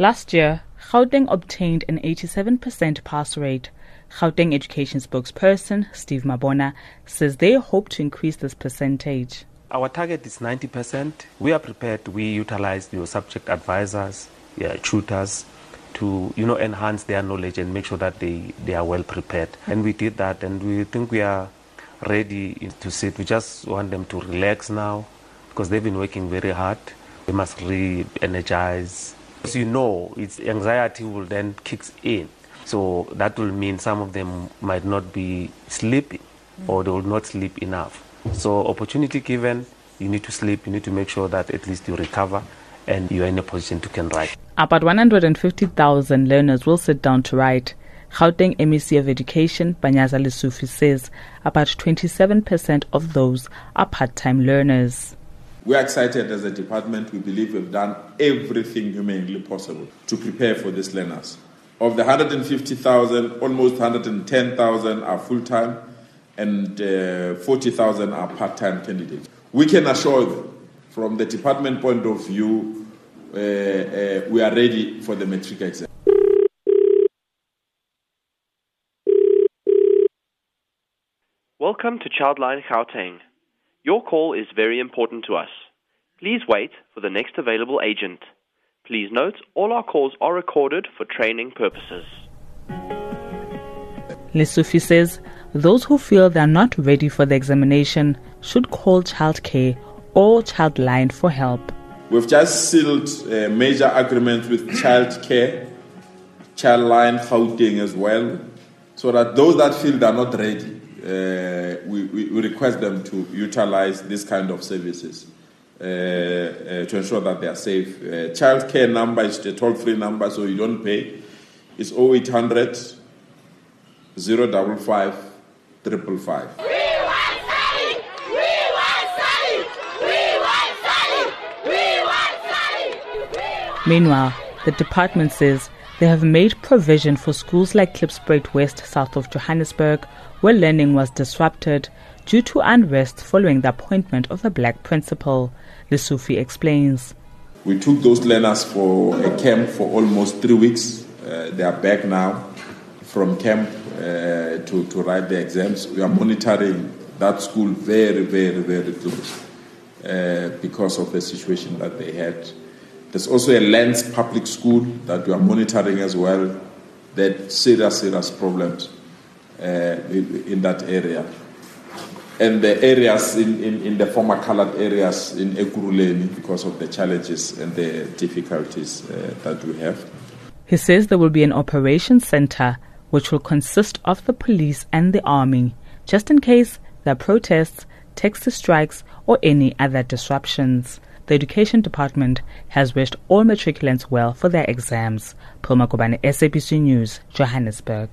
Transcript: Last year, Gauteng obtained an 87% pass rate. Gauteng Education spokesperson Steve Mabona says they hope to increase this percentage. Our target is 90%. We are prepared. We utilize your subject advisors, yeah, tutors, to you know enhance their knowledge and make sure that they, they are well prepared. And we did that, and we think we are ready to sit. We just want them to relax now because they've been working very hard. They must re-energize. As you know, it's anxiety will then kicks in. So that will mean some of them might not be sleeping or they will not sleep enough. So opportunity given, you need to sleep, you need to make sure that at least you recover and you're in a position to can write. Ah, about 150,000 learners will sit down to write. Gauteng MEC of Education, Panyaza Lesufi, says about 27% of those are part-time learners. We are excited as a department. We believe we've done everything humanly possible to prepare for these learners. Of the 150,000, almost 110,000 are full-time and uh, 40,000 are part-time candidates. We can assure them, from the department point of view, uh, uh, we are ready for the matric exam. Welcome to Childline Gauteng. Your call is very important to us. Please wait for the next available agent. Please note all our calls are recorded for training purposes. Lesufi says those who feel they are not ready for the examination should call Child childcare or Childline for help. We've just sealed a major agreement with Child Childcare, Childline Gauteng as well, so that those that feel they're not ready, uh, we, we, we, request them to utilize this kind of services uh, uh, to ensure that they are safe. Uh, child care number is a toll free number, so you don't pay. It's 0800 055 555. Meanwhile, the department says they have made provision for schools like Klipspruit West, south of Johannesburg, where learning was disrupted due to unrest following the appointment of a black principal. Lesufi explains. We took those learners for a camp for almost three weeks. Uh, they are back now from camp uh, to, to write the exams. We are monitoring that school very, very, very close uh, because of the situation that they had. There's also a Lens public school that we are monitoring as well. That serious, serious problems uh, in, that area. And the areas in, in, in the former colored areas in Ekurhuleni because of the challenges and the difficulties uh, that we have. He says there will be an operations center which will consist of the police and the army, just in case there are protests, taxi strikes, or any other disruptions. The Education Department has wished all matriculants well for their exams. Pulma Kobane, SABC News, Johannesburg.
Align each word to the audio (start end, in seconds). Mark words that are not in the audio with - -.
Last 0.00 0.32
year, 0.32 0.62
Gauteng 0.80 1.26
obtained 1.30 1.84
an 1.86 1.98
87% 1.98 3.04
pass 3.04 3.36
rate. 3.36 3.68
Gauteng 4.10 4.54
Education 4.54 4.98
spokesperson 4.98 5.94
Steve 5.94 6.22
Mabona 6.22 6.72
says 7.04 7.36
they 7.36 7.52
hope 7.52 7.90
to 7.90 8.00
increase 8.00 8.36
this 8.36 8.54
percentage. 8.54 9.44
Our 9.70 9.90
target 9.90 10.24
is 10.24 10.38
90%. 10.38 11.12
We 11.38 11.52
are 11.52 11.58
prepared. 11.58 12.08
We 12.08 12.30
utilize 12.32 12.88
your 12.92 13.06
subject 13.06 13.50
advisors, 13.50 14.30
yeah, 14.56 14.76
tutors, 14.76 15.44
to 15.92 16.32
you 16.34 16.46
know 16.46 16.56
enhance 16.56 17.02
their 17.02 17.22
knowledge 17.22 17.58
and 17.58 17.74
make 17.74 17.84
sure 17.84 17.98
that 17.98 18.20
they, 18.20 18.54
they 18.64 18.72
are 18.72 18.84
well 18.86 19.02
prepared. 19.02 19.50
And 19.66 19.84
we 19.84 19.92
did 19.92 20.16
that, 20.16 20.42
and 20.42 20.62
we 20.62 20.84
think 20.84 21.10
we 21.10 21.20
are 21.20 21.50
ready 22.08 22.70
to 22.80 22.90
sit. 22.90 23.18
We 23.18 23.26
just 23.26 23.66
want 23.66 23.90
them 23.90 24.06
to 24.06 24.20
relax 24.20 24.70
now 24.70 25.04
because 25.50 25.68
they've 25.68 25.84
been 25.84 25.98
working 25.98 26.30
very 26.30 26.52
hard. 26.52 26.78
They 27.26 27.34
must 27.34 27.60
re-energize. 27.60 29.14
As 29.44 29.56
you 29.56 29.64
know, 29.64 30.12
it's 30.16 30.38
anxiety 30.40 31.04
will 31.04 31.24
then 31.24 31.54
kicks 31.64 31.92
in. 32.02 32.28
So 32.64 33.08
that 33.12 33.38
will 33.38 33.52
mean 33.52 33.78
some 33.78 34.00
of 34.00 34.12
them 34.12 34.50
might 34.60 34.84
not 34.84 35.12
be 35.12 35.50
sleeping 35.68 36.20
or 36.66 36.84
they 36.84 36.90
will 36.90 37.02
not 37.02 37.26
sleep 37.26 37.58
enough. 37.58 38.04
So 38.32 38.66
opportunity 38.66 39.20
given, 39.20 39.66
you 39.98 40.08
need 40.08 40.24
to 40.24 40.32
sleep, 40.32 40.66
you 40.66 40.72
need 40.72 40.84
to 40.84 40.90
make 40.90 41.08
sure 41.08 41.28
that 41.28 41.50
at 41.50 41.66
least 41.66 41.88
you 41.88 41.96
recover 41.96 42.42
and 42.86 43.10
you're 43.10 43.26
in 43.26 43.38
a 43.38 43.42
position 43.42 43.80
to 43.80 43.88
can 43.88 44.08
write. 44.10 44.36
Ah, 44.58 44.64
about 44.64 44.84
150,000 44.84 46.28
learners 46.28 46.66
will 46.66 46.78
sit 46.78 47.00
down 47.00 47.22
to 47.24 47.36
write. 47.36 47.74
Gauteng 48.12 48.56
MEC 48.56 48.98
of 48.98 49.08
Education, 49.08 49.76
Panyaza 49.80 50.20
Lesufi, 50.22 50.66
says 50.66 51.10
about 51.44 51.68
27% 51.68 52.84
of 52.92 53.12
those 53.12 53.48
are 53.76 53.86
part-time 53.86 54.44
learners. 54.44 55.16
We 55.66 55.76
are 55.76 55.82
excited 55.82 56.30
as 56.30 56.44
a 56.44 56.50
department. 56.50 57.12
We 57.12 57.18
believe 57.18 57.52
we've 57.52 57.70
done 57.70 57.94
everything 58.18 58.92
humanly 58.92 59.42
possible 59.42 59.86
to 60.06 60.16
prepare 60.16 60.54
for 60.54 60.70
these 60.70 60.94
learners. 60.94 61.36
Of 61.80 61.96
the 61.96 62.04
150,000, 62.04 63.32
almost 63.40 63.74
110,000 63.74 65.02
are 65.02 65.18
full-time 65.18 65.78
and 66.38 66.80
uh, 66.80 67.34
40,000 67.34 68.12
are 68.12 68.28
part-time 68.28 68.84
candidates. 68.84 69.28
We 69.52 69.66
can 69.66 69.86
assure 69.86 70.24
them, 70.24 70.68
from 70.88 71.18
the 71.18 71.26
department 71.26 71.82
point 71.82 72.06
of 72.06 72.26
view, 72.26 72.86
uh, 73.34 73.38
uh, 73.38 74.20
we 74.30 74.40
are 74.40 74.54
ready 74.54 75.00
for 75.02 75.14
the 75.14 75.26
matric 75.26 75.60
exam. 75.60 75.88
Welcome 81.58 81.98
to 81.98 82.08
Childline 82.08 82.62
Gauteng. 82.64 83.18
Your 83.82 84.04
call 84.04 84.34
is 84.34 84.46
very 84.54 84.78
important 84.78 85.24
to 85.26 85.36
us. 85.36 85.48
Please 86.18 86.42
wait 86.46 86.70
for 86.92 87.00
the 87.00 87.08
next 87.08 87.38
available 87.38 87.80
agent. 87.82 88.20
Please 88.86 89.08
note 89.10 89.36
all 89.54 89.72
our 89.72 89.82
calls 89.82 90.12
are 90.20 90.34
recorded 90.34 90.86
for 90.98 91.06
training 91.06 91.52
purposes. 91.52 92.04
Lesufi 94.34 94.82
says 94.82 95.20
those 95.54 95.82
who 95.84 95.96
feel 95.96 96.28
they 96.28 96.40
are 96.40 96.46
not 96.46 96.76
ready 96.76 97.08
for 97.08 97.24
the 97.24 97.34
examination 97.34 98.18
should 98.42 98.70
call 98.70 99.02
Child 99.02 99.36
childcare 99.42 99.78
or 100.12 100.42
Childline 100.42 101.10
for 101.10 101.30
help. 101.30 101.72
We've 102.10 102.28
just 102.28 102.70
sealed 102.70 103.08
a 103.32 103.48
major 103.48 103.90
agreement 103.94 104.50
with 104.50 104.78
Child 104.78 105.08
Childcare, 105.08 105.70
Childline 106.54 107.18
Gauteng 107.20 107.80
as 107.80 107.94
well, 107.94 108.38
so 108.94 109.10
that 109.10 109.36
those 109.36 109.56
that 109.56 109.74
feel 109.74 109.96
they're 109.96 110.12
not 110.12 110.34
ready, 110.34 110.80
uh, 111.02 111.49
we, 111.86 112.04
we, 112.04 112.26
we, 112.26 112.40
request 112.42 112.80
them 112.80 113.02
to 113.04 113.26
utilize 113.32 114.02
this 114.02 114.24
kind 114.24 114.50
of 114.50 114.62
services 114.62 115.26
uh, 115.80 115.84
uh, 115.84 115.86
to 116.86 116.96
ensure 116.96 117.20
that 117.20 117.40
they 117.40 117.46
are 117.46 117.56
safe. 117.56 118.02
Uh, 118.02 118.34
child 118.34 118.68
care 118.68 118.88
number 118.88 119.22
is 119.22 119.38
a 119.46 119.52
toll 119.52 119.74
free 119.74 119.96
number, 119.96 120.30
so 120.30 120.44
you 120.44 120.56
don't 120.56 120.84
pay. 120.84 121.22
It's 121.78 121.92
0800 121.92 122.76
055 124.16 125.14
555. 125.84 126.50
Meanwhile, 133.86 134.34
the 134.66 134.72
department 134.72 135.32
says 135.32 135.70
they 136.00 136.06
have 136.06 136.24
made 136.24 136.60
provision 136.62 137.14
for 137.14 137.34
schools 137.34 137.74
like 137.74 137.94
Klipspruit 137.94 138.54
West, 138.54 138.78
south 138.86 139.16
of 139.16 139.30
Johannesburg, 139.30 140.02
where 140.40 140.54
learning 140.54 140.94
was 140.94 141.10
disrupted 141.10 141.90
due 142.24 142.40
to 142.40 142.60
unrest 142.60 143.22
following 143.22 143.60
the 143.60 143.68
appointment 143.68 144.26
of 144.30 144.42
a 144.42 144.48
black 144.48 144.82
principal. 144.82 145.52
Lesufi 145.90 146.38
explains. 146.38 147.14
We 147.66 147.78
took 147.78 148.00
those 148.00 148.24
learners 148.24 148.64
for 148.64 149.14
a 149.22 149.36
camp 149.38 149.68
for 149.68 149.90
almost 149.90 150.40
three 150.40 150.54
weeks. 150.54 151.04
Uh, 151.22 151.50
they 151.52 151.64
are 151.64 151.76
back 151.76 152.06
now 152.06 152.48
from 153.02 153.36
camp 153.38 153.68
uh, 153.98 154.64
to, 154.64 154.86
to 154.88 155.02
write 155.02 155.28
the 155.28 155.38
exams. 155.38 155.86
We 155.86 156.00
are 156.00 156.08
monitoring 156.08 156.96
that 157.18 157.42
school 157.42 157.68
very, 157.68 158.24
very, 158.24 158.62
very 158.62 158.94
close 158.94 159.44
uh, 160.02 160.56
because 160.62 160.98
of 160.98 161.12
the 161.12 161.20
situation 161.20 161.78
that 161.78 161.98
they 161.98 162.12
had. 162.12 162.50
There's 163.12 163.26
also 163.26 163.58
a 163.58 163.60
Lens 163.60 164.02
public 164.02 164.46
school 164.46 164.80
that 165.06 165.26
we 165.26 165.32
are 165.32 165.38
monitoring 165.38 165.98
as 165.98 166.16
well. 166.16 166.60
That 167.16 167.50
serious, 167.50 168.00
serious 168.00 168.30
problems 168.30 168.88
uh, 169.60 169.64
in, 170.10 170.62
that 170.62 170.84
area. 170.84 171.26
And 172.38 172.62
the 172.62 172.80
areas 172.82 173.36
in, 173.36 173.62
in, 173.62 173.82
in 173.82 173.98
the 173.98 174.06
former 174.06 174.40
colored 174.42 174.76
areas 174.76 175.36
in 175.36 175.54
Ekurhuleni 175.54 176.34
because 176.36 176.64
of 176.64 176.78
the 176.78 176.86
challenges 176.86 177.58
and 177.58 177.74
the 177.74 178.04
difficulties 178.16 179.10
uh, 179.10 179.34
that 179.42 179.62
we 179.64 179.76
have. 179.80 180.08
He 180.66 180.76
says 180.76 181.08
there 181.08 181.18
will 181.18 181.30
be 181.30 181.42
an 181.42 181.52
operations 181.52 182.28
center 182.28 182.78
which 183.10 183.32
will 183.32 183.40
consist 183.40 183.98
of 184.04 184.24
the 184.24 184.32
police 184.32 184.86
and 184.92 185.12
the 185.12 185.22
army, 185.24 185.74
just 186.06 186.30
in 186.30 186.40
case 186.40 186.78
there 187.02 187.12
are 187.12 187.16
protests, 187.16 187.86
taxi 188.14 188.52
strikes, 188.52 189.02
or 189.26 189.38
any 189.42 189.74
other 189.80 190.04
disruptions. 190.04 191.00
The 191.30 191.36
Education 191.36 191.80
Department 191.80 192.40
has 192.70 192.96
wished 192.96 193.14
all 193.28 193.44
matriculants 193.44 194.10
well 194.10 194.34
for 194.34 194.48
their 194.48 194.64
exams. 194.64 195.36
Pulma 195.62 195.86
Kobane, 195.86 196.20
SABC 196.22 196.80
News, 196.80 197.20
Johannesburg. 197.32 198.10